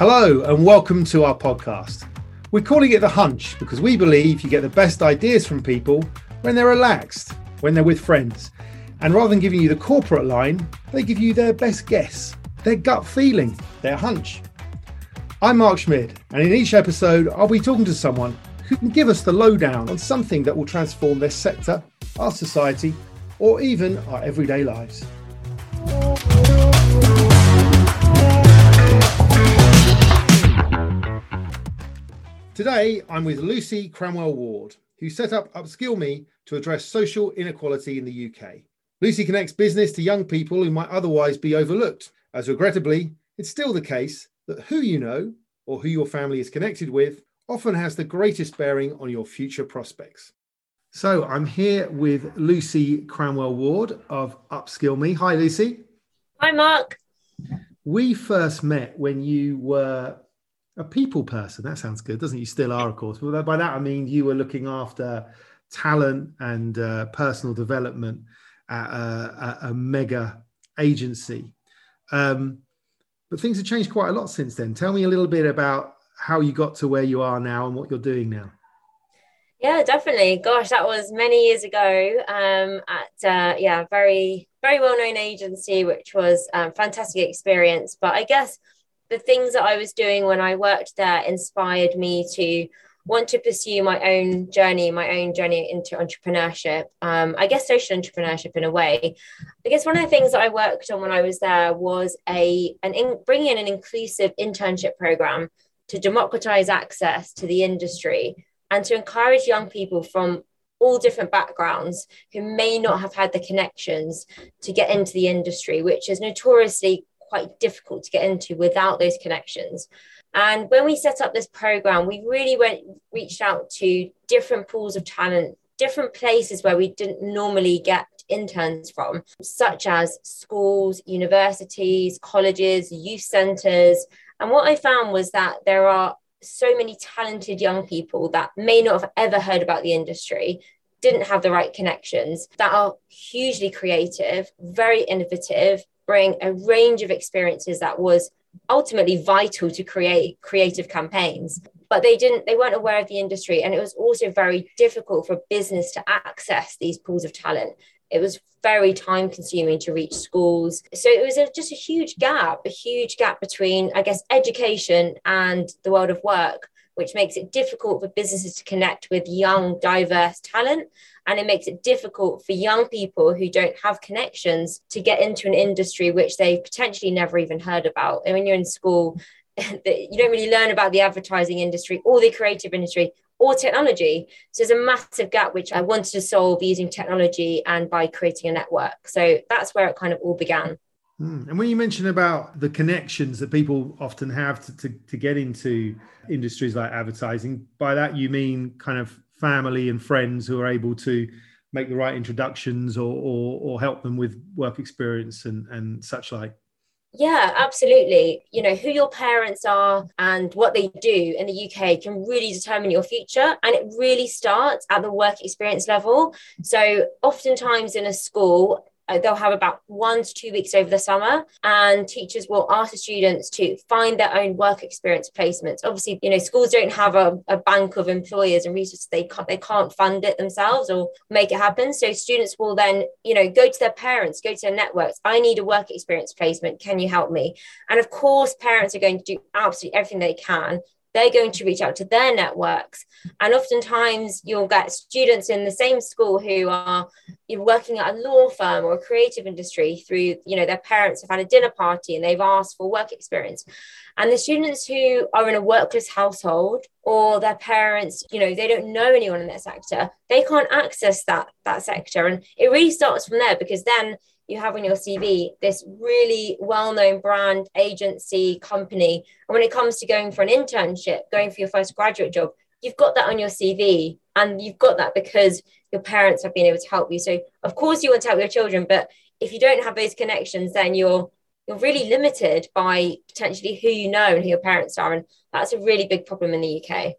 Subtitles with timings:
[0.00, 2.08] Hello, and welcome to our podcast.
[2.52, 6.02] We're calling it The Hunch because we believe you get the best ideas from people
[6.40, 8.50] when they're relaxed, when they're with friends.
[9.02, 12.76] And rather than giving you the corporate line, they give you their best guess, their
[12.76, 14.40] gut feeling, their hunch.
[15.42, 18.34] I'm Mark Schmid, and in each episode, I'll be talking to someone
[18.68, 21.82] who can give us the lowdown on something that will transform their sector,
[22.18, 22.94] our society,
[23.38, 25.04] or even our everyday lives.
[32.60, 37.96] Today, I'm with Lucy Cranwell Ward, who set up Upskill Me to address social inequality
[37.96, 38.56] in the UK.
[39.00, 43.72] Lucy connects business to young people who might otherwise be overlooked, as regrettably, it's still
[43.72, 45.32] the case that who you know
[45.64, 49.64] or who your family is connected with often has the greatest bearing on your future
[49.64, 50.34] prospects.
[50.90, 55.14] So I'm here with Lucy Cranwell Ward of Upskill Me.
[55.14, 55.80] Hi, Lucy.
[56.40, 56.98] Hi, Mark.
[57.86, 60.18] We first met when you were
[60.76, 61.64] a people person.
[61.64, 62.40] That sounds good, doesn't it?
[62.40, 63.18] You still are, of course.
[63.18, 65.26] But by that I mean you were looking after
[65.70, 68.22] talent and uh, personal development
[68.68, 70.42] at a, a, a mega
[70.78, 71.52] agency.
[72.12, 72.58] Um,
[73.30, 74.74] but things have changed quite a lot since then.
[74.74, 77.74] Tell me a little bit about how you got to where you are now and
[77.74, 78.50] what you're doing now.
[79.60, 80.38] Yeah, definitely.
[80.38, 85.84] Gosh, that was many years ago um, at uh, yeah, very very well known agency,
[85.84, 87.96] which was a um, fantastic experience.
[88.00, 88.58] But I guess
[89.10, 92.68] the things that I was doing when I worked there inspired me to
[93.06, 96.84] want to pursue my own journey, my own journey into entrepreneurship.
[97.02, 99.16] Um, I guess social entrepreneurship in a way.
[99.66, 102.16] I guess one of the things that I worked on when I was there was
[102.28, 105.48] a an in, bringing in an inclusive internship program
[105.88, 110.42] to democratize access to the industry and to encourage young people from
[110.78, 114.26] all different backgrounds who may not have had the connections
[114.62, 119.16] to get into the industry, which is notoriously quite difficult to get into without those
[119.22, 119.88] connections.
[120.34, 122.80] And when we set up this program, we really went
[123.12, 128.90] reached out to different pools of talent, different places where we didn't normally get interns
[128.90, 134.06] from, such as schools, universities, colleges, youth centres.
[134.38, 138.82] And what I found was that there are so many talented young people that may
[138.82, 140.60] not have ever heard about the industry,
[141.02, 147.10] didn't have the right connections, that are hugely creative, very innovative, bring a range of
[147.10, 148.30] experiences that was
[148.68, 151.60] ultimately vital to create creative campaigns
[151.90, 153.62] but they didn't they weren't aware of the industry.
[153.62, 157.72] And it was also very difficult for business to access these pools of talent.
[158.10, 160.82] It was very time consuming to reach schools.
[160.94, 165.14] So it was a, just a huge gap a huge gap between i guess education
[165.24, 166.70] and the world of work
[167.00, 170.86] which makes it difficult for businesses to connect with young diverse talent
[171.26, 175.48] and it makes it difficult for young people who don't have connections to get into
[175.48, 178.20] an industry which they've potentially never even heard about.
[178.26, 179.18] And when you're in school,
[179.56, 184.26] you don't really learn about the advertising industry or the creative industry or technology.
[184.52, 188.50] So there's a massive gap which I wanted to solve using technology and by creating
[188.50, 189.08] a network.
[189.08, 190.76] So that's where it kind of all began.
[191.20, 191.44] Hmm.
[191.50, 195.36] And when you mention about the connections that people often have to, to, to, get
[195.36, 195.94] into
[196.30, 200.94] industries like advertising, by that you mean kind of family and friends who are able
[200.94, 201.28] to
[201.74, 206.32] make the right introductions or, or, or help them with work experience and, and such
[206.32, 206.54] like?
[207.12, 208.44] Yeah, absolutely.
[208.50, 212.52] You know, who your parents are and what they do in the UK can really
[212.52, 213.56] determine your future.
[213.62, 216.34] And it really starts at the work experience level.
[216.62, 220.98] So, oftentimes in a school, uh, they'll have about one to two weeks over the
[220.98, 225.80] summer and teachers will ask the students to find their own work experience placements.
[225.84, 229.08] Obviously you know schools don't have a, a bank of employers and resources.
[229.10, 231.92] They can't they can't fund it themselves or make it happen.
[231.92, 235.20] So students will then you know go to their parents go to their networks.
[235.24, 236.80] I need a work experience placement.
[236.80, 237.54] Can you help me?
[237.88, 240.80] And of course parents are going to do absolutely everything they can
[241.14, 243.04] they're going to reach out to their networks.
[243.40, 247.08] And oftentimes you'll get students in the same school who are
[247.50, 251.30] working at a law firm or a creative industry through you know their parents have
[251.30, 253.64] had a dinner party and they've asked for work experience.
[254.16, 258.68] And the students who are in a workless household or their parents you know they
[258.68, 262.26] don't know anyone in that sector they can't access that that sector.
[262.26, 264.16] And it really starts from there because then
[264.50, 269.24] you have on your CV this really well known brand, agency, company.
[269.48, 272.50] And when it comes to going for an internship, going for your first graduate job,
[272.82, 274.18] you've got that on your CV.
[274.36, 275.62] And you've got that because
[275.92, 277.18] your parents have been able to help you.
[277.18, 279.10] So, of course, you want to help your children, but
[279.40, 281.30] if you don't have those connections, then you're
[281.66, 285.12] you're really limited by potentially who you know and who your parents are.
[285.12, 287.14] And that's a really big problem in the UK.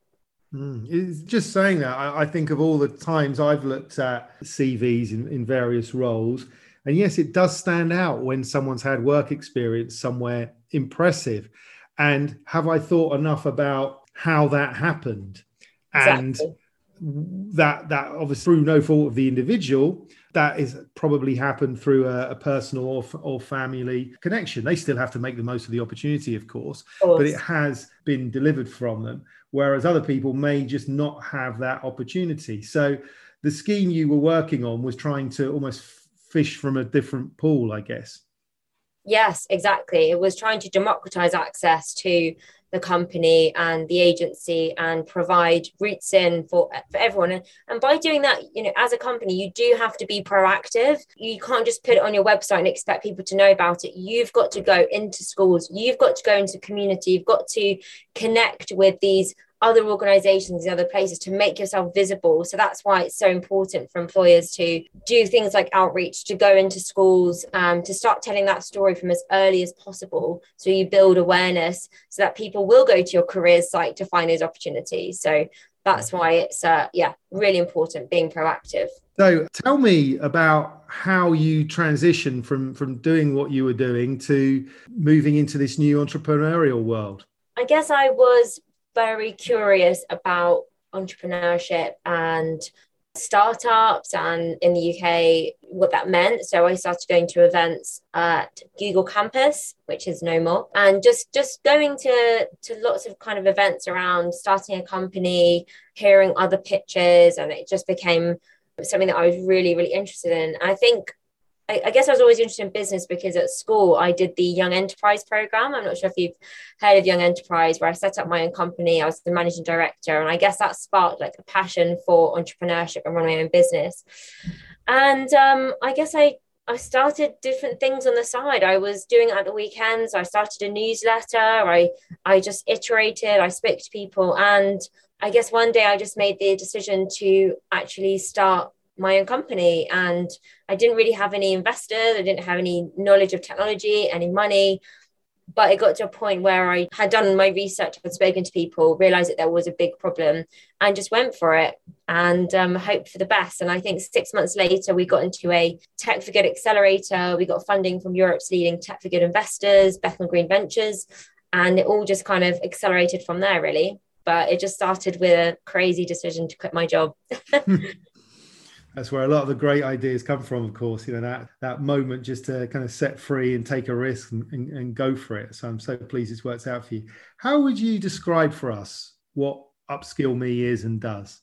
[0.54, 5.12] Mm, just saying that, I, I, think of all the times I've looked at CVs
[5.12, 6.46] in, in various roles,
[6.86, 11.50] and yes, it does stand out when someone's had work experience somewhere impressive.
[11.98, 15.44] And have I thought enough about how that happened?
[15.94, 16.18] Exactly.
[16.18, 16.56] And
[17.04, 22.30] that that obviously through no fault of the individual, that is probably happened through a,
[22.30, 24.64] a personal or, or, family connection.
[24.64, 27.28] They still have to make the most of the opportunity, of course, of course, but
[27.28, 29.24] it has been delivered from them.
[29.50, 32.62] Whereas other people may just not have that opportunity.
[32.62, 32.98] So
[33.42, 35.82] the scheme you were working on was trying to almost
[36.32, 38.22] fish from a different pool, I guess.
[39.04, 40.12] Yes, exactly.
[40.12, 42.36] It was trying to democratize access to
[42.72, 47.32] the company and the agency and provide routes in for, for everyone.
[47.32, 50.24] And, and by doing that, you know, as a company, you do have to be
[50.24, 51.00] proactive.
[51.18, 53.98] You can't just put it on your website and expect people to know about it.
[53.98, 57.78] You've got to go into schools, you've got to go into community, you've got to
[58.16, 62.44] connect with these other organizations, the other places to make yourself visible.
[62.46, 66.56] So that's why it's so important for employers to do things like outreach, to go
[66.56, 70.42] into schools, um, to start telling that story from as early as possible.
[70.58, 74.30] So you build awareness so that people will go to your careers site to find
[74.30, 75.22] those opportunities.
[75.22, 75.48] So
[75.84, 78.88] that's why it's uh, yeah really important being proactive
[79.18, 84.68] so tell me about how you transition from from doing what you were doing to
[84.96, 87.26] moving into this new entrepreneurial world
[87.58, 88.60] i guess i was
[88.96, 92.62] very curious about entrepreneurship and
[93.14, 96.46] startups and in the UK what that meant.
[96.46, 101.34] So I started going to events at Google Campus, which is no more, and just
[101.34, 106.58] just going to to lots of kind of events around starting a company, hearing other
[106.58, 108.36] pitches, and it just became
[108.82, 110.56] something that I was really really interested in.
[110.62, 111.14] I think
[111.72, 114.44] I, I, guess I was always interested in business because at school I did the
[114.44, 115.74] Young Enterprise program.
[115.74, 116.36] I'm not sure if you've
[116.80, 119.02] heard of Young Enterprise, where I set up my own company.
[119.02, 123.04] I was the managing director, and I guess that sparked like a passion for entrepreneurship
[123.06, 124.04] and running my own business.
[124.86, 126.36] And um, I guess I
[126.68, 128.64] I started different things on the side.
[128.64, 130.14] I was doing it at the weekends.
[130.14, 131.38] I started a newsletter.
[131.38, 131.90] I
[132.26, 133.40] I just iterated.
[133.40, 134.82] I spoke to people, and
[135.22, 139.90] I guess one day I just made the decision to actually start my own company
[139.90, 140.30] and
[140.70, 144.80] I didn't really have any investors, I didn't have any knowledge of technology, any money.
[145.54, 148.52] But it got to a point where I had done my research, had spoken to
[148.54, 150.46] people, realized that there was a big problem,
[150.80, 151.76] and just went for it
[152.08, 153.60] and um, hoped for the best.
[153.60, 157.36] And I think six months later, we got into a Tech for Good accelerator.
[157.38, 161.06] We got funding from Europe's leading Tech for Good investors, Bethnal Green Ventures,
[161.52, 164.00] and it all just kind of accelerated from there, really.
[164.24, 167.14] But it just started with a crazy decision to quit my job.
[168.96, 171.48] that's where a lot of the great ideas come from of course you know that
[171.62, 174.96] that moment just to kind of set free and take a risk and, and, and,
[174.96, 175.56] go for it.
[175.56, 177.08] So i'm so pleased it's worked out for you.
[177.38, 181.42] How would you describe for us what upskill me is and does?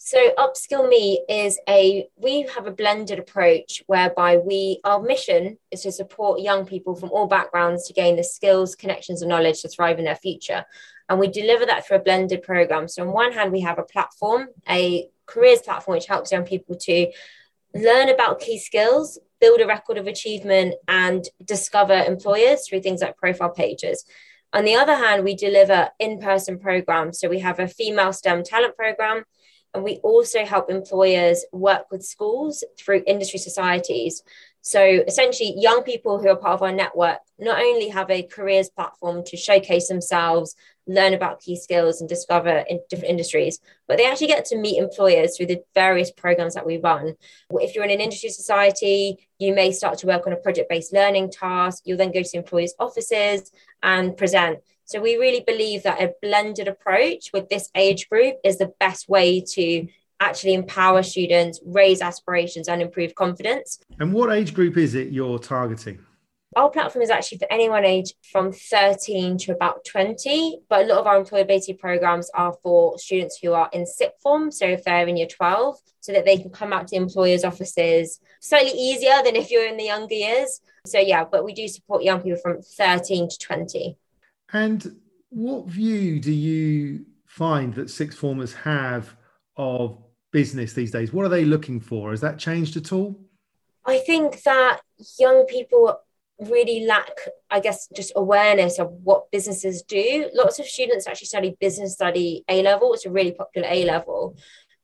[0.00, 5.82] So upskill me is a we have a blended approach whereby we our mission is
[5.82, 9.68] to support young people from all backgrounds to gain the skills connections and knowledge to
[9.68, 10.64] thrive in their future.
[11.08, 12.86] And we deliver that through a blended program.
[12.86, 16.76] So on one hand we have a platform a careers platform, which helps young people
[16.76, 17.12] to
[17.74, 23.16] learn about key skills, build a record of achievement, and discover employers through things like
[23.16, 24.04] profile pages.
[24.52, 27.20] On the other hand, we deliver in person programs.
[27.20, 29.24] So we have a female STEM talent program,
[29.74, 34.22] and we also help employers work with schools through industry societies.
[34.68, 38.68] So essentially, young people who are part of our network not only have a careers
[38.68, 40.54] platform to showcase themselves,
[40.86, 44.76] learn about key skills, and discover in different industries, but they actually get to meet
[44.76, 47.14] employers through the various programs that we run.
[47.50, 50.92] If you're in an industry society, you may start to work on a project based
[50.92, 51.84] learning task.
[51.86, 53.50] You'll then go to employers' offices
[53.82, 54.58] and present.
[54.84, 59.08] So we really believe that a blended approach with this age group is the best
[59.08, 59.88] way to
[60.20, 63.78] actually empower students, raise aspirations, and improve confidence.
[64.00, 66.00] And what age group is it you're targeting?
[66.56, 70.98] Our platform is actually for anyone aged from 13 to about 20, but a lot
[70.98, 74.50] of our employability programs are for students who are in sixth form.
[74.50, 78.18] So if they're in year 12, so that they can come out to employers' offices
[78.40, 80.62] slightly easier than if you're in the younger years.
[80.86, 83.98] So, yeah, but we do support young people from 13 to 20.
[84.54, 89.14] And what view do you find that sixth formers have
[89.58, 89.98] of
[90.32, 91.12] business these days?
[91.12, 92.10] What are they looking for?
[92.10, 93.18] Has that changed at all?
[93.84, 94.80] I think that
[95.18, 95.98] young people
[96.40, 97.10] really lack,
[97.50, 100.30] I guess, just awareness of what businesses do.
[100.34, 104.36] Lots of students actually study business study A level, it's a really popular A level.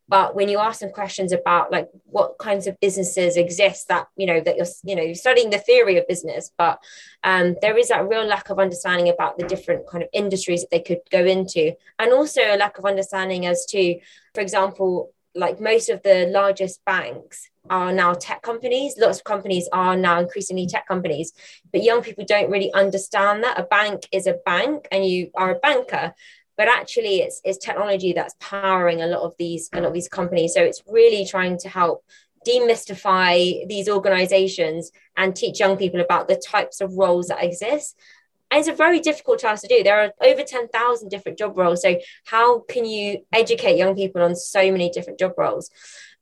[0.07, 4.27] But when you ask them questions about like what kinds of businesses exist that you
[4.27, 6.79] know that you're you know studying the theory of business, but
[7.23, 10.71] um, there is that real lack of understanding about the different kind of industries that
[10.71, 13.99] they could go into, and also a lack of understanding as to,
[14.35, 18.95] for example, like most of the largest banks are now tech companies.
[18.99, 21.33] Lots of companies are now increasingly tech companies,
[21.73, 25.55] but young people don't really understand that a bank is a bank and you are
[25.55, 26.15] a banker.
[26.57, 30.09] But actually, it's, it's technology that's powering a lot of these a lot of these
[30.09, 30.55] companies.
[30.55, 32.05] So it's really trying to help
[32.47, 37.99] demystify these organizations and teach young people about the types of roles that exist
[38.55, 39.83] and it's a very difficult task to do.
[39.83, 41.83] There are over 10,000 different job roles.
[41.83, 45.71] So, how can you educate young people on so many different job roles?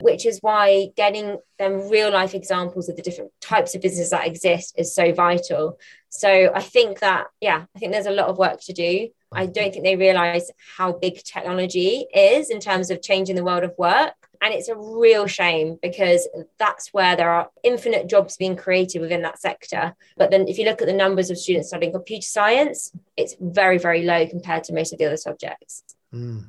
[0.00, 4.26] Which is why getting them real life examples of the different types of businesses that
[4.26, 5.78] exist is so vital.
[6.08, 9.08] So, I think that, yeah, I think there's a lot of work to do.
[9.30, 13.64] I don't think they realize how big technology is in terms of changing the world
[13.64, 14.14] of work.
[14.42, 19.22] And it's a real shame because that's where there are infinite jobs being created within
[19.22, 19.94] that sector.
[20.16, 23.78] But then if you look at the numbers of students studying computer science, it's very,
[23.78, 25.84] very low compared to most of the other subjects.
[26.12, 26.46] Mm.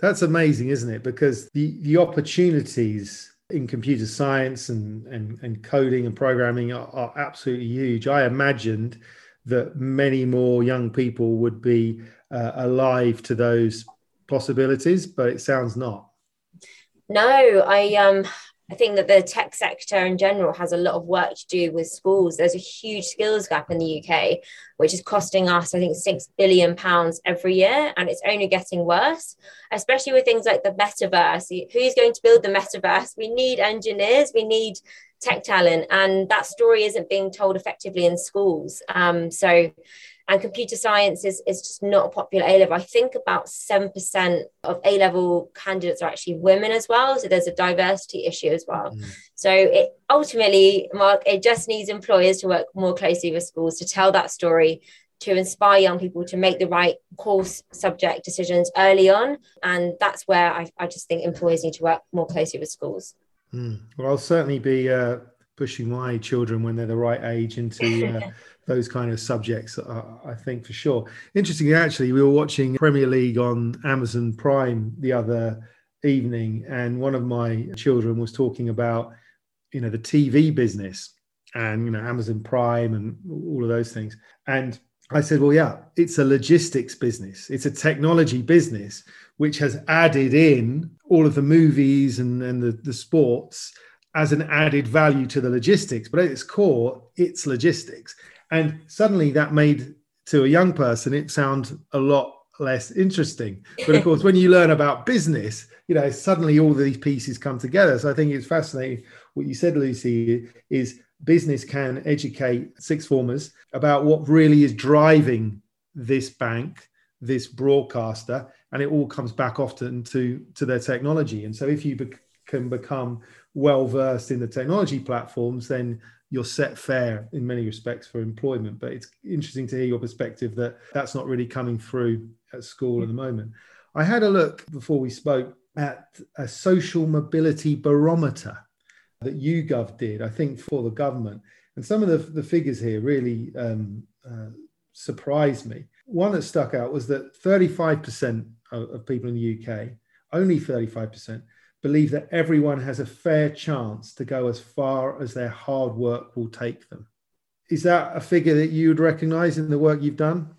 [0.00, 1.02] That's amazing, isn't it?
[1.02, 7.12] Because the, the opportunities in computer science and, and, and coding and programming are, are
[7.18, 8.08] absolutely huge.
[8.08, 8.98] I imagined
[9.44, 13.84] that many more young people would be uh, alive to those
[14.26, 16.08] possibilities, but it sounds not.
[17.08, 18.24] No, I um
[18.70, 21.72] I think that the tech sector in general has a lot of work to do
[21.72, 22.36] with schools.
[22.38, 24.38] There's a huge skills gap in the UK,
[24.78, 28.86] which is costing us, I think, six billion pounds every year, and it's only getting
[28.86, 29.36] worse.
[29.70, 31.72] Especially with things like the metaverse.
[31.72, 33.18] Who's going to build the metaverse?
[33.18, 34.32] We need engineers.
[34.34, 34.76] We need
[35.20, 38.82] tech talent, and that story isn't being told effectively in schools.
[38.88, 39.72] Um, so
[40.26, 42.74] and computer science is, is just not a popular A level.
[42.74, 47.18] I think about 7% of A level candidates are actually women as well.
[47.18, 48.92] So there's a diversity issue as well.
[48.96, 49.04] Mm.
[49.34, 53.86] So it ultimately, Mark, it just needs employers to work more closely with schools to
[53.86, 54.80] tell that story,
[55.20, 59.36] to inspire young people to make the right course subject decisions early on.
[59.62, 63.14] And that's where I, I just think employers need to work more closely with schools.
[63.52, 63.80] Mm.
[63.98, 65.18] Well, I'll certainly be uh,
[65.56, 68.06] pushing my children when they're the right age into.
[68.06, 68.30] Uh,
[68.66, 71.06] those kind of subjects, uh, I think for sure.
[71.34, 75.68] Interestingly, actually, we were watching Premier League on Amazon Prime the other
[76.04, 79.12] evening, and one of my children was talking about,
[79.72, 81.14] you know, the TV business
[81.54, 84.16] and you know Amazon Prime and all of those things.
[84.46, 84.78] And
[85.10, 87.50] I said, well, yeah, it's a logistics business.
[87.50, 89.04] It's a technology business
[89.36, 93.72] which has added in all of the movies and, and the, the sports
[94.16, 96.08] as an added value to the logistics.
[96.08, 98.14] But at its core, it's logistics.
[98.50, 99.94] And suddenly that made
[100.26, 103.64] to a young person it sound a lot less interesting.
[103.86, 107.58] But of course, when you learn about business, you know, suddenly all these pieces come
[107.58, 107.98] together.
[107.98, 113.52] So I think it's fascinating what you said, Lucy, is business can educate six formers
[113.72, 115.60] about what really is driving
[115.94, 116.88] this bank,
[117.20, 121.44] this broadcaster, and it all comes back often to, to their technology.
[121.44, 122.12] And so if you be-
[122.46, 123.20] can become
[123.54, 126.00] well versed in the technology platforms, then
[126.34, 128.80] you're set fair in many respects for employment.
[128.80, 133.02] But it's interesting to hear your perspective that that's not really coming through at school
[133.02, 133.52] at the moment.
[133.94, 138.58] I had a look before we spoke at a social mobility barometer
[139.20, 141.40] that YouGov did, I think, for the government.
[141.76, 144.50] And some of the, the figures here really um, uh,
[144.92, 145.84] surprised me.
[146.04, 149.90] One that stuck out was that 35% of, of people in the UK,
[150.32, 151.42] only 35%,
[151.84, 156.34] believe that everyone has a fair chance to go as far as their hard work
[156.34, 157.06] will take them.
[157.68, 160.56] Is that a figure that you would recognize in the work you've done?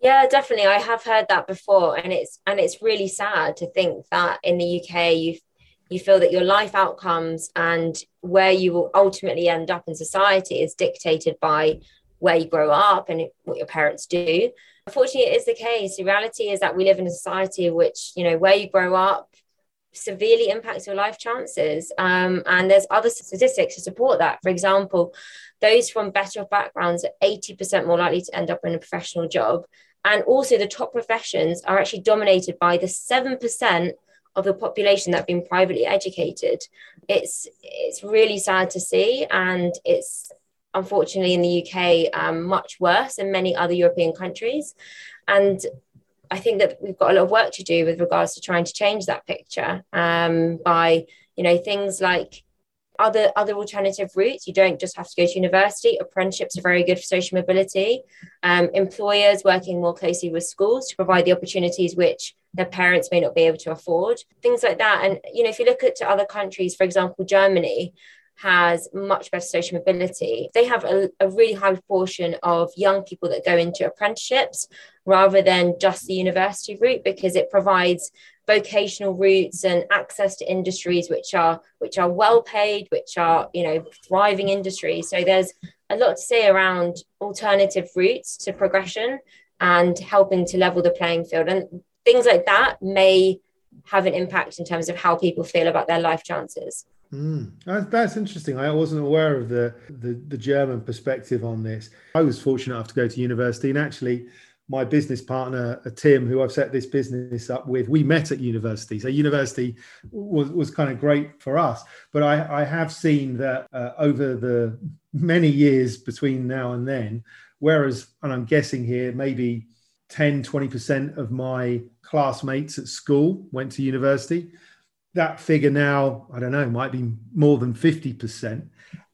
[0.00, 0.66] Yeah, definitely.
[0.66, 4.58] I have heard that before, and it's and it's really sad to think that in
[4.58, 5.38] the UK you
[5.90, 10.60] you feel that your life outcomes and where you will ultimately end up in society
[10.60, 11.80] is dictated by
[12.18, 14.50] where you grow up and what your parents do.
[14.88, 15.96] Unfortunately, it is the case.
[15.96, 18.68] The reality is that we live in a society in which you know where you
[18.68, 19.29] grow up
[19.92, 21.92] severely impacts your life chances.
[21.98, 24.38] Um, and there's other statistics to support that.
[24.42, 25.14] For example,
[25.60, 29.64] those from better backgrounds are 80% more likely to end up in a professional job.
[30.04, 33.92] And also, the top professions are actually dominated by the 7%
[34.36, 36.62] of the population that have been privately educated.
[37.08, 39.26] It's, it's really sad to see.
[39.30, 40.32] And it's
[40.72, 44.74] unfortunately in the UK um, much worse than many other European countries.
[45.28, 45.60] And
[46.30, 48.64] I think that we've got a lot of work to do with regards to trying
[48.64, 51.06] to change that picture um, by,
[51.36, 52.44] you know, things like
[53.00, 54.46] other other alternative routes.
[54.46, 55.98] You don't just have to go to university.
[56.00, 58.02] Apprenticeships are very good for social mobility.
[58.42, 63.20] Um, employers working more closely with schools to provide the opportunities which their parents may
[63.20, 64.20] not be able to afford.
[64.42, 65.02] Things like that.
[65.04, 67.94] And you know, if you look at to other countries, for example, Germany
[68.42, 70.48] has much better social mobility.
[70.54, 74.66] They have a, a, really high proportion of young people that go into apprenticeships
[75.04, 78.10] rather than just the university route because it provides
[78.46, 83.62] vocational routes and access to industries which are which are well paid, which are you
[83.62, 85.10] know thriving industries.
[85.10, 85.52] So there's
[85.90, 89.18] a lot to say around alternative routes to progression
[89.60, 93.38] and helping to level the playing field and things like that may
[93.84, 96.86] have an impact in terms of how people feel about their life chances.
[97.12, 98.56] Mm, that's interesting.
[98.56, 101.90] I wasn't aware of the, the, the German perspective on this.
[102.14, 104.26] I was fortunate enough to go to university, and actually,
[104.68, 108.38] my business partner uh, Tim, who I've set this business up with, we met at
[108.38, 109.00] university.
[109.00, 109.74] So university
[110.12, 111.82] was was kind of great for us.
[112.12, 114.78] But I, I have seen that uh, over the
[115.12, 117.24] many years between now and then,
[117.58, 119.66] whereas, and I'm guessing here, maybe
[120.10, 124.52] 10, 20% of my classmates at school went to university
[125.14, 128.68] that figure now, I don't know, might be more than 50%.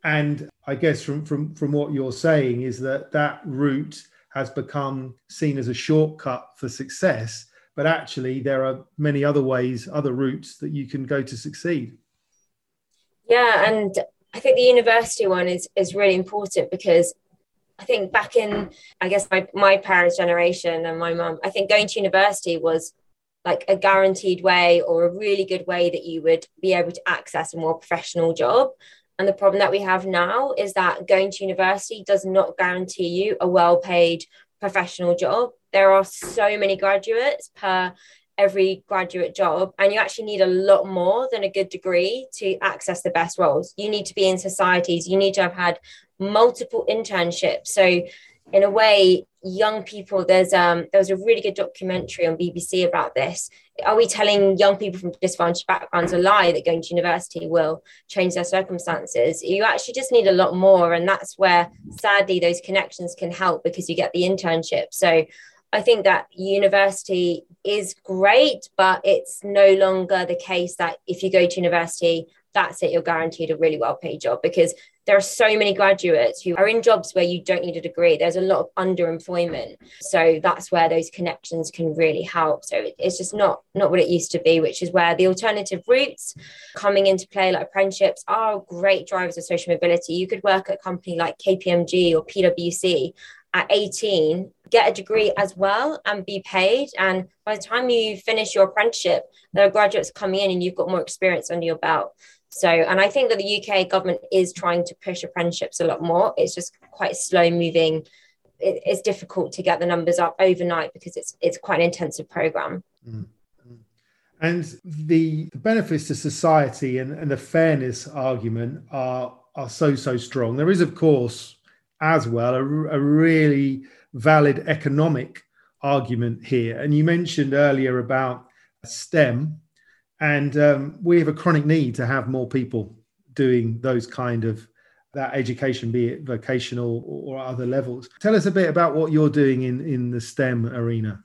[0.04, 4.02] And I guess from, from, from what you're saying is that that route
[4.34, 9.88] has become seen as a shortcut for success, but actually there are many other ways,
[9.90, 11.96] other routes that you can go to succeed.
[13.28, 13.98] Yeah, and
[14.34, 17.14] I think the university one is is really important because
[17.78, 21.70] I think back in I guess my, my parents' generation and my mum, I think
[21.70, 22.92] going to university was
[23.46, 27.08] like a guaranteed way or a really good way that you would be able to
[27.08, 28.70] access a more professional job.
[29.18, 33.06] And the problem that we have now is that going to university does not guarantee
[33.06, 34.24] you a well paid
[34.60, 35.50] professional job.
[35.72, 37.94] There are so many graduates per
[38.36, 42.58] every graduate job, and you actually need a lot more than a good degree to
[42.58, 43.72] access the best roles.
[43.76, 45.78] You need to be in societies, you need to have had
[46.18, 47.68] multiple internships.
[47.68, 48.02] So
[48.52, 52.86] in a way young people there's um there was a really good documentary on bbc
[52.86, 53.48] about this.
[53.84, 57.82] Are we telling young people from disadvantaged backgrounds a lie that going to university will
[58.08, 59.42] change their circumstances?
[59.42, 63.62] You actually just need a lot more and that's where sadly those connections can help
[63.64, 64.86] because you get the internship.
[64.92, 65.26] So
[65.72, 71.30] I think that university is great, but it's no longer the case that if you
[71.30, 74.72] go to university, that's it, you're guaranteed a really well paid job because
[75.06, 78.16] there are so many graduates who are in jobs where you don't need a degree.
[78.16, 79.76] There's a lot of underemployment.
[80.00, 82.64] So that's where those connections can really help.
[82.64, 85.82] So it's just not not what it used to be, which is where the alternative
[85.86, 86.34] routes
[86.74, 90.14] coming into play, like apprenticeships, are great drivers of social mobility.
[90.14, 93.12] You could work at a company like KPMG or PwC
[93.54, 98.16] at 18 get a degree as well and be paid and by the time you
[98.18, 99.22] finish your apprenticeship
[99.54, 102.12] there are graduates coming in and you've got more experience under your belt
[102.56, 106.02] so, and I think that the UK government is trying to push apprenticeships a lot
[106.02, 106.32] more.
[106.38, 108.06] It's just quite slow moving.
[108.58, 112.30] It, it's difficult to get the numbers up overnight because it's it's quite an intensive
[112.30, 112.82] program.
[113.06, 113.24] Mm-hmm.
[114.40, 120.16] And the, the benefits to society and, and the fairness argument are are so so
[120.16, 120.56] strong.
[120.56, 121.56] There is, of course,
[122.00, 123.82] as well a, a really
[124.14, 125.42] valid economic
[125.82, 126.80] argument here.
[126.80, 128.46] And you mentioned earlier about
[128.82, 129.60] STEM
[130.20, 132.96] and um, we have a chronic need to have more people
[133.34, 134.66] doing those kind of
[135.14, 138.08] that education, be it vocational or other levels.
[138.20, 141.22] Tell us a bit about what you're doing in, in the STEM arena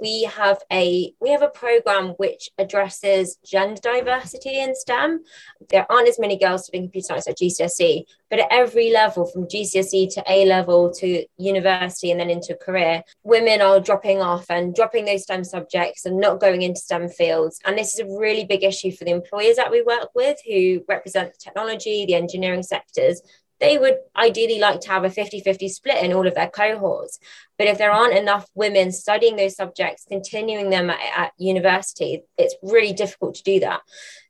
[0.00, 5.24] we have a we have a program which addresses gender diversity in STEM.
[5.70, 9.46] There aren't as many girls studying computer science at GCSE, but at every level, from
[9.46, 14.74] GCSE to A level to university and then into career, women are dropping off and
[14.74, 17.60] dropping those STEM subjects and not going into STEM fields.
[17.64, 20.84] And this is a really big issue for the employers that we work with who
[20.88, 23.22] represent the technology, the engineering sectors
[23.60, 27.18] they would ideally like to have a 50 50 split in all of their cohorts.
[27.56, 32.54] But if there aren't enough women studying those subjects, continuing them at, at, university, it's
[32.62, 33.80] really difficult to do that.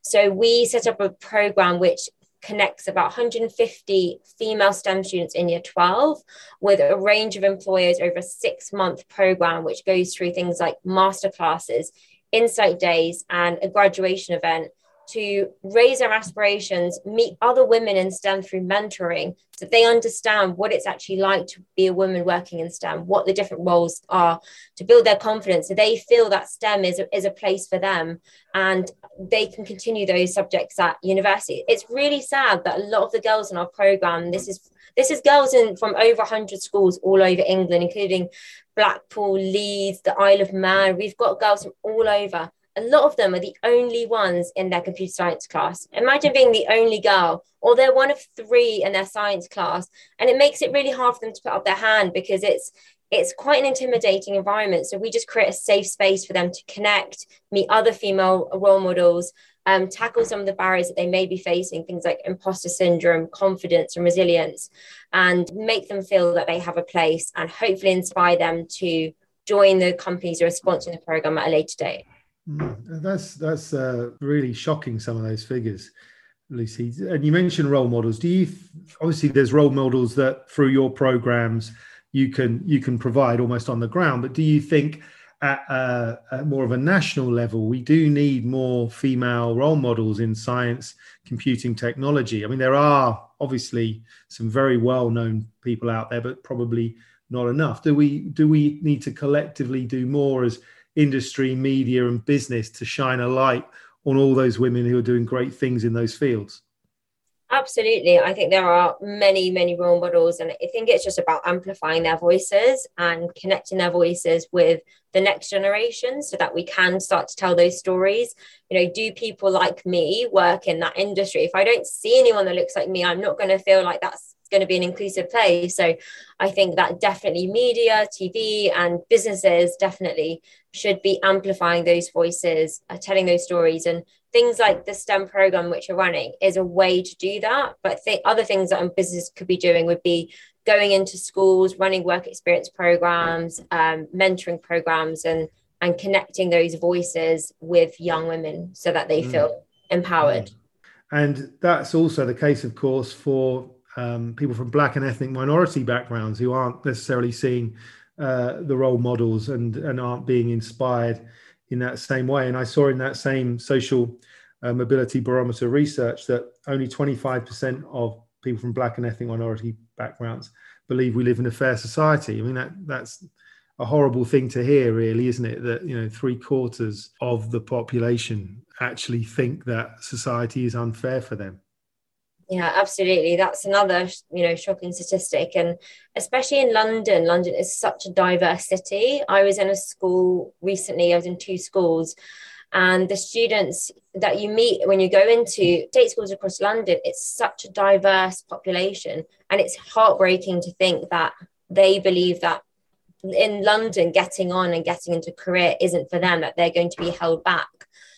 [0.01, 2.09] So we set up a program which
[2.41, 6.21] connects about 150 female STEM students in year 12
[6.61, 10.75] with a range of employers over a six month program, which goes through things like
[10.85, 11.91] master classes,
[12.31, 14.69] insight days, and a graduation event
[15.11, 20.71] to raise their aspirations, meet other women in STEM through mentoring, so they understand what
[20.71, 24.39] it's actually like to be a woman working in STEM, what the different roles are,
[24.77, 25.67] to build their confidence.
[25.67, 28.21] So they feel that STEM is a, is a place for them
[28.53, 31.65] and they can continue those subjects at university.
[31.67, 35.11] It's really sad that a lot of the girls in our program, this is this
[35.11, 38.29] is girls in from over 100 schools all over England, including
[38.75, 40.97] Blackpool, Leeds, the Isle of Man.
[40.97, 44.69] We've got girls from all over a lot of them are the only ones in
[44.69, 45.87] their computer science class.
[45.91, 50.29] Imagine being the only girl, or they're one of three in their science class, and
[50.29, 52.71] it makes it really hard for them to put up their hand because it's
[53.11, 54.85] it's quite an intimidating environment.
[54.85, 58.79] So we just create a safe space for them to connect, meet other female role
[58.79, 59.33] models,
[59.65, 63.27] um, tackle some of the barriers that they may be facing, things like imposter syndrome,
[63.31, 64.69] confidence, and resilience,
[65.11, 69.11] and make them feel that they have a place and hopefully inspire them to
[69.47, 72.05] join the companies who are sponsoring the program at a later date.
[72.47, 74.99] Mm, that's that's uh, really shocking.
[74.99, 75.91] Some of those figures,
[76.49, 76.93] Lucy.
[77.07, 78.19] And you mentioned role models.
[78.19, 78.47] Do you
[79.01, 81.71] obviously there's role models that through your programs
[82.11, 84.21] you can you can provide almost on the ground.
[84.21, 85.01] But do you think
[85.41, 90.19] at, uh, at more of a national level, we do need more female role models
[90.19, 92.43] in science, computing, technology?
[92.43, 96.95] I mean, there are obviously some very well known people out there, but probably
[97.29, 97.83] not enough.
[97.83, 100.59] Do we do we need to collectively do more as
[100.99, 103.65] industry, media, and business to shine a light
[104.05, 106.61] on all those women who are doing great things in those fields?
[107.51, 108.19] Absolutely.
[108.19, 112.03] I think there are many, many role models, and I think it's just about amplifying
[112.03, 114.81] their voices and connecting their voices with
[115.13, 118.35] the next generation so that we can start to tell those stories.
[118.69, 121.41] You know, do people like me work in that industry?
[121.41, 124.01] If I don't see anyone that looks like me, I'm not going to feel like
[124.01, 125.75] that's going to be an inclusive place.
[125.75, 125.95] So
[126.39, 130.41] I think that definitely media, TV, and businesses definitely
[130.73, 133.85] should be amplifying those voices, uh, telling those stories.
[133.85, 137.73] And things like the STEM program, which you're running, is a way to do that.
[137.83, 140.33] But th- other things that a business could be doing would be
[140.65, 145.49] going into schools, running work experience programs, um, mentoring programs, and
[145.81, 149.31] and connecting those voices with young women so that they mm.
[149.31, 150.47] feel empowered.
[150.47, 150.53] Mm.
[151.11, 155.83] And that's also the case, of course, for um, people from black and ethnic minority
[155.83, 157.75] backgrounds who aren't necessarily seeing
[158.17, 161.19] uh, the role models and, and aren't being inspired
[161.69, 162.47] in that same way.
[162.47, 164.17] And I saw in that same social
[164.63, 170.51] uh, mobility barometer research that only 25% of people from black and ethnic minority backgrounds
[170.87, 172.39] believe we live in a fair society.
[172.39, 173.23] I mean, that that's
[173.79, 175.61] a horrible thing to hear, really, isn't it?
[175.63, 181.35] That, you know, three quarters of the population actually think that society is unfair for
[181.35, 181.59] them.
[182.49, 183.35] Yeah, absolutely.
[183.35, 185.51] That's another, you know, shocking statistic.
[185.55, 185.77] And
[186.15, 189.21] especially in London, London is such a diverse city.
[189.29, 192.15] I was in a school recently, I was in two schools,
[192.71, 197.25] and the students that you meet when you go into state schools across London, it's
[197.25, 199.25] such a diverse population.
[199.49, 201.33] And it's heartbreaking to think that
[201.69, 202.63] they believe that
[203.23, 207.01] in London, getting on and getting into career isn't for them, that they're going to
[207.01, 207.67] be held back.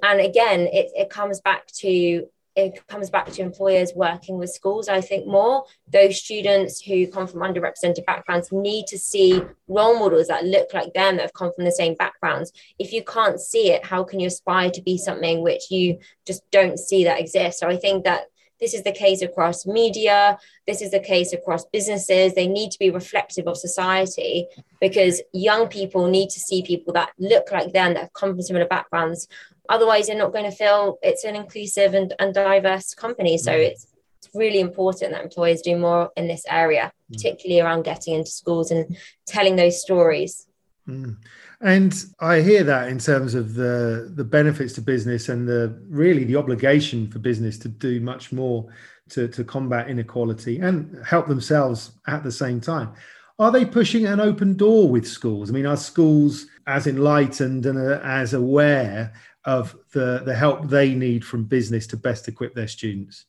[0.03, 2.27] And again, it, it comes back to
[2.65, 4.87] it comes back to employers working with schools.
[4.87, 10.27] I think more those students who come from underrepresented backgrounds need to see role models
[10.27, 12.51] that look like them that have come from the same backgrounds.
[12.79, 16.43] If you can't see it, how can you aspire to be something which you just
[16.51, 17.59] don't see that exists?
[17.59, 18.25] So I think that
[18.61, 20.37] this is the case across media.
[20.67, 22.35] This is the case across businesses.
[22.35, 24.45] They need to be reflective of society
[24.79, 28.41] because young people need to see people that look like them, that have come from
[28.43, 29.27] similar backgrounds,
[29.71, 33.67] otherwise you're not going to feel it's an inclusive and, and diverse company so mm.
[33.67, 37.13] it's it's really important that employers do more in this area mm.
[37.13, 40.47] particularly around getting into schools and telling those stories
[40.87, 41.15] mm.
[41.61, 46.25] and i hear that in terms of the the benefits to business and the really
[46.25, 48.67] the obligation for business to do much more
[49.09, 52.93] to, to combat inequality and help themselves at the same time
[53.41, 55.49] are they pushing an open door with schools?
[55.49, 59.13] I mean, are schools as enlightened and uh, as aware
[59.45, 63.25] of the, the help they need from business to best equip their students?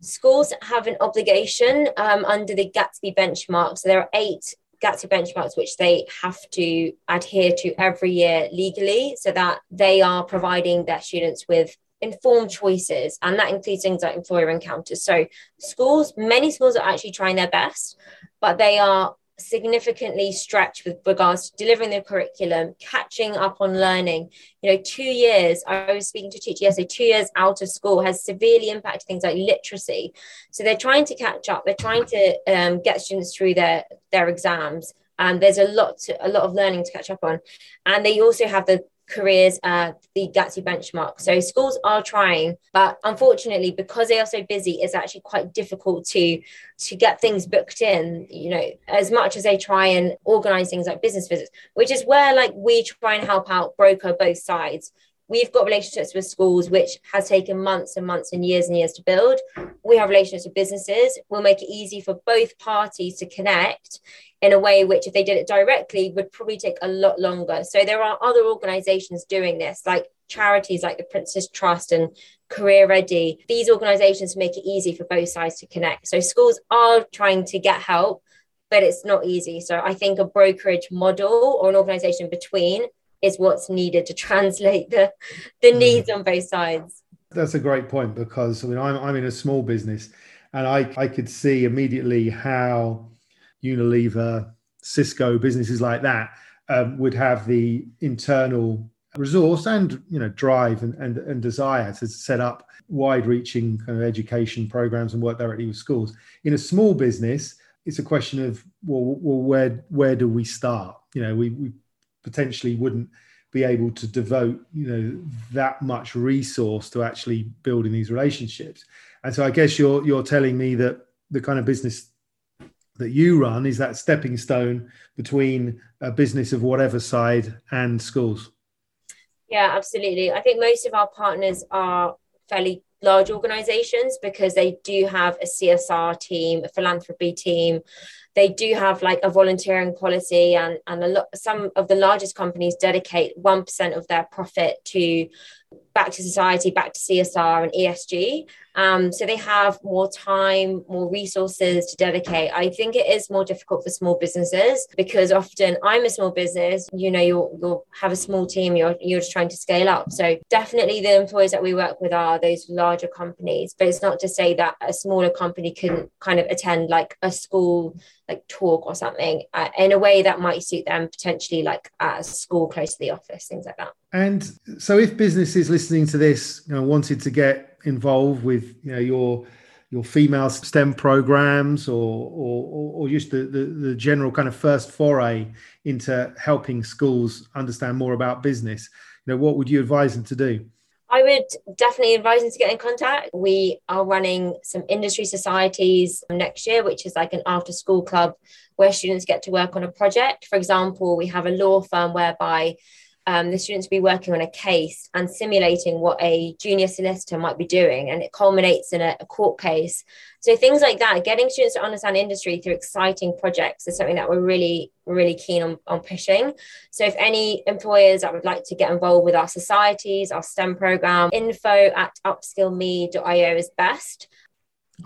[0.00, 3.78] Schools have an obligation um, under the Gatsby benchmark.
[3.78, 9.16] So there are eight Gatsby benchmarks which they have to adhere to every year legally
[9.18, 14.16] so that they are providing their students with informed choices and that includes things like
[14.16, 15.24] employer encounters so
[15.60, 17.96] schools many schools are actually trying their best
[18.40, 19.14] but they are
[19.46, 24.30] significantly stretched with regards to delivering the curriculum, catching up on learning.
[24.62, 27.68] You know, two years, I was speaking to a teacher yesterday, two years out of
[27.68, 30.12] school has severely impacted things like literacy.
[30.50, 34.28] So they're trying to catch up, they're trying to um, get students through their, their
[34.28, 34.94] exams.
[35.18, 37.40] And there's a lot to, a lot of learning to catch up on.
[37.86, 41.20] And they also have the careers uh, the Gatsby benchmark.
[41.20, 46.06] So schools are trying, but unfortunately, because they are so busy, it's actually quite difficult
[46.06, 46.40] to
[46.78, 48.26] to get things booked in.
[48.30, 52.04] You know, as much as they try and organize things like business visits, which is
[52.04, 54.92] where like we try and help out broker both sides
[55.28, 58.92] we've got relationships with schools which has taken months and months and years and years
[58.92, 59.40] to build
[59.82, 64.00] we have relationships with businesses we'll make it easy for both parties to connect
[64.42, 67.62] in a way which if they did it directly would probably take a lot longer
[67.64, 72.14] so there are other organizations doing this like charities like the prince's trust and
[72.48, 77.06] career ready these organizations make it easy for both sides to connect so schools are
[77.12, 78.22] trying to get help
[78.70, 82.84] but it's not easy so i think a brokerage model or an organization between
[83.22, 85.12] is what's needed to translate the
[85.62, 85.78] the mm.
[85.78, 87.02] needs on both sides.
[87.30, 90.10] That's a great point because I mean I'm I'm in a small business
[90.52, 93.06] and I I could see immediately how
[93.62, 96.30] Unilever, Cisco, businesses like that
[96.68, 102.06] um, would have the internal resource and you know drive and, and, and desire to
[102.06, 106.16] set up wide reaching kind of education programs and work directly with schools.
[106.44, 110.96] In a small business it's a question of well, well where where do we start?
[111.14, 111.72] You know we, we
[112.22, 113.10] potentially wouldn't
[113.50, 115.22] be able to devote you know
[115.52, 118.84] that much resource to actually building these relationships.
[119.24, 122.11] And so i guess you're you're telling me that the kind of business
[122.96, 128.52] that you run is that stepping stone between a business of whatever side and schools?
[129.48, 130.32] Yeah absolutely.
[130.32, 132.16] I think most of our partners are
[132.48, 137.80] fairly large organizations because they do have a csr team a philanthropy team
[138.34, 142.34] they do have like a volunteering policy and and a lot some of the largest
[142.34, 145.28] companies dedicate 1% of their profit to
[145.94, 151.10] back to society back to csr and esg um, so they have more time more
[151.10, 152.50] resources to dedicate.
[152.54, 156.88] I think it is more difficult for small businesses because often i'm a small business
[156.92, 160.10] you know you'll you'll have a small team you're you're just trying to scale up.
[160.10, 164.18] So definitely the employers that we work with are those larger companies but it's not
[164.20, 167.96] to say that a smaller company can kind of attend like a school
[168.32, 172.20] like talk or something uh, in a way that might suit them potentially like at
[172.20, 176.18] a school close to the office things like that and so if businesses listening to
[176.18, 179.46] this you know wanted to get involved with you know your
[179.92, 184.90] your female STEM programs or or, or just the, the, the general kind of first
[184.90, 185.46] foray
[185.84, 188.88] into helping schools understand more about business,
[189.26, 190.64] you know, what would you advise them to do?
[191.12, 193.28] I would definitely advise them to get in contact.
[193.34, 198.32] We are running some industry societies next year, which is like an after school club
[198.76, 200.46] where students get to work on a project.
[200.46, 202.76] For example, we have a law firm whereby
[203.26, 207.38] um, the students will be working on a case and simulating what a junior solicitor
[207.38, 210.04] might be doing, and it culminates in a, a, court case.
[210.42, 214.28] So things like that, getting students to understand industry through exciting projects is something that
[214.28, 216.52] we're really, really keen on, on pushing.
[216.90, 220.74] So if any employers that would like to get involved with our societies, our STEM
[220.74, 224.26] program, info at upskillme.io is best.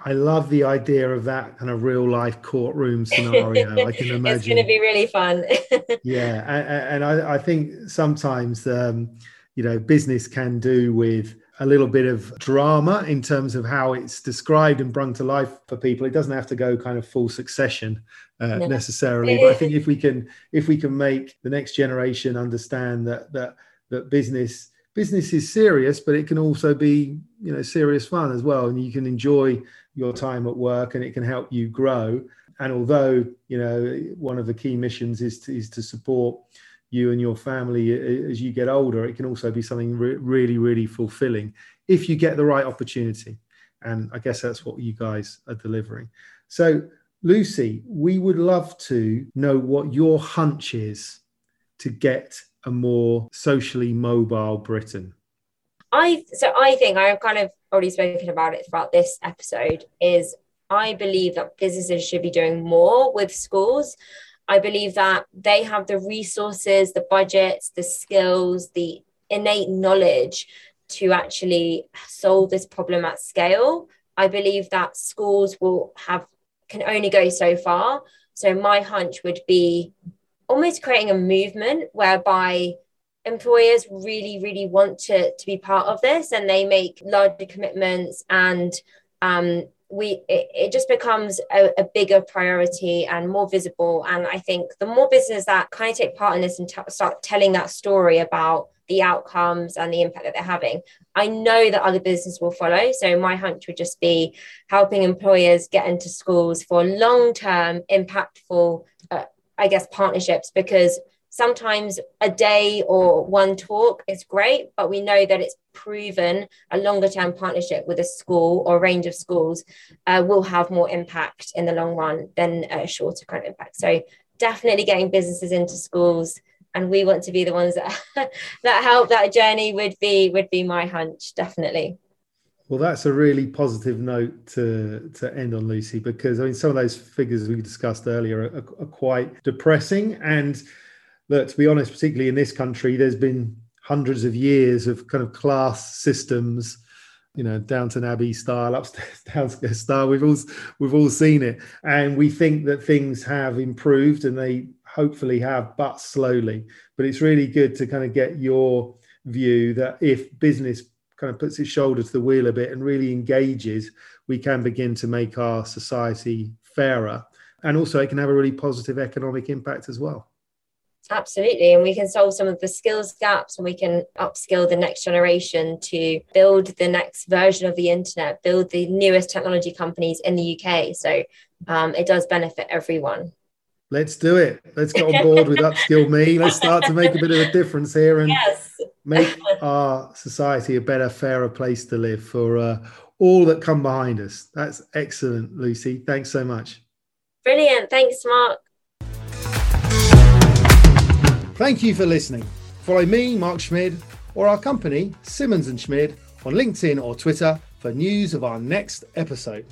[0.06, 3.86] I love the idea of that kind of real life courtroom scenario.
[3.86, 5.44] I can imagine it's going to be really fun.
[6.02, 9.18] yeah, and, and I, I, think sometimes um,
[9.54, 13.94] you know business can do with a little bit of drama in terms of how
[13.94, 16.06] it's described and brought to life for people.
[16.06, 18.02] It doesn't have to go kind of full succession
[18.40, 18.66] uh, no.
[18.66, 23.06] necessarily, but I think if we can if we can make the next generation understand
[23.08, 23.56] that that
[23.90, 28.42] that business business is serious, but it can also be you know serious fun as
[28.42, 29.60] well, and you can enjoy
[29.94, 32.22] your time at work, and it can help you grow.
[32.58, 36.38] And although you know one of the key missions is to, is to support
[36.90, 39.96] you and your family uh, uh, as you get older, it can also be something
[39.96, 41.52] re- really really fulfilling
[41.88, 43.38] if you get the right opportunity.
[43.82, 46.08] And I guess that's what you guys are delivering.
[46.48, 46.82] So
[47.22, 51.20] Lucy, we would love to know what your hunch is
[51.78, 55.14] to get a more socially mobile Britain?
[55.92, 59.84] I so I think I've kind of already spoken about it throughout this episode.
[60.00, 60.34] Is
[60.68, 63.96] I believe that businesses should be doing more with schools.
[64.48, 70.46] I believe that they have the resources, the budgets, the skills, the innate knowledge
[70.88, 73.88] to actually solve this problem at scale.
[74.16, 76.26] I believe that schools will have
[76.68, 78.02] can only go so far.
[78.34, 79.92] So my hunch would be
[80.48, 82.72] almost creating a movement whereby
[83.24, 88.24] employers really really want to to be part of this and they make larger commitments
[88.30, 88.72] and
[89.20, 94.04] um, we it, it, just becomes a, a, bigger priority and more visible.
[94.08, 96.80] And i think the more businesses that kind of take part in this and t-
[96.88, 100.80] start telling that story about the outcomes and the impact that they're having
[101.16, 102.92] i know that other businesses will follow.
[102.92, 104.36] So my hunch would just be
[104.68, 109.24] helping employers get into schools for long term impactful uh,
[109.58, 111.00] I guess, partnerships because
[111.36, 116.78] sometimes a day or one talk is great, but we know that it's proven a
[116.78, 119.62] longer term partnership with a school or a range of schools
[120.06, 123.76] uh, will have more impact in the long run than a shorter kind of impact.
[123.76, 124.02] So
[124.38, 126.40] definitely getting businesses into schools
[126.74, 128.00] and we want to be the ones that
[128.62, 131.98] that help that journey would be would be my hunch definitely
[132.68, 136.70] well, that's a really positive note to to end on, Lucy, because I mean some
[136.70, 140.14] of those figures we discussed earlier are, are, are quite depressing.
[140.14, 140.60] And
[141.28, 145.22] look, to be honest, particularly in this country, there's been hundreds of years of kind
[145.22, 146.78] of class systems,
[147.34, 150.08] you know, Downton Abbey style, upstairs, downstairs style.
[150.08, 150.36] We've all
[150.78, 155.76] we've all seen it, and we think that things have improved, and they hopefully have,
[155.76, 156.64] but slowly.
[156.96, 160.82] But it's really good to kind of get your view that if business
[161.16, 163.90] kind of puts its shoulder to the wheel a bit and really engages,
[164.26, 167.24] we can begin to make our society fairer.
[167.62, 170.28] And also, it can have a really positive economic impact as well.
[171.10, 171.72] Absolutely.
[171.72, 175.04] And we can solve some of the skills gaps and we can upskill the next
[175.04, 180.34] generation to build the next version of the internet, build the newest technology companies in
[180.34, 180.96] the UK.
[180.96, 181.22] So
[181.68, 183.32] um, it does benefit everyone.
[183.90, 184.60] Let's do it.
[184.74, 186.38] Let's get on board with Upskill Me.
[186.38, 188.74] Let's start to make a bit of a difference here and yes.
[189.04, 192.84] make our society a better, fairer place to live for uh,
[193.20, 194.48] all that come behind us.
[194.54, 196.02] That's excellent, Lucy.
[196.04, 196.82] Thanks so much.
[197.44, 197.90] Brilliant.
[197.90, 198.58] Thanks, Mark.
[201.56, 202.44] Thank you for listening.
[202.82, 203.96] Follow me, Mark Schmid,
[204.34, 209.04] or our company, Simmons and Schmid, on LinkedIn or Twitter for news of our next
[209.16, 209.64] episode.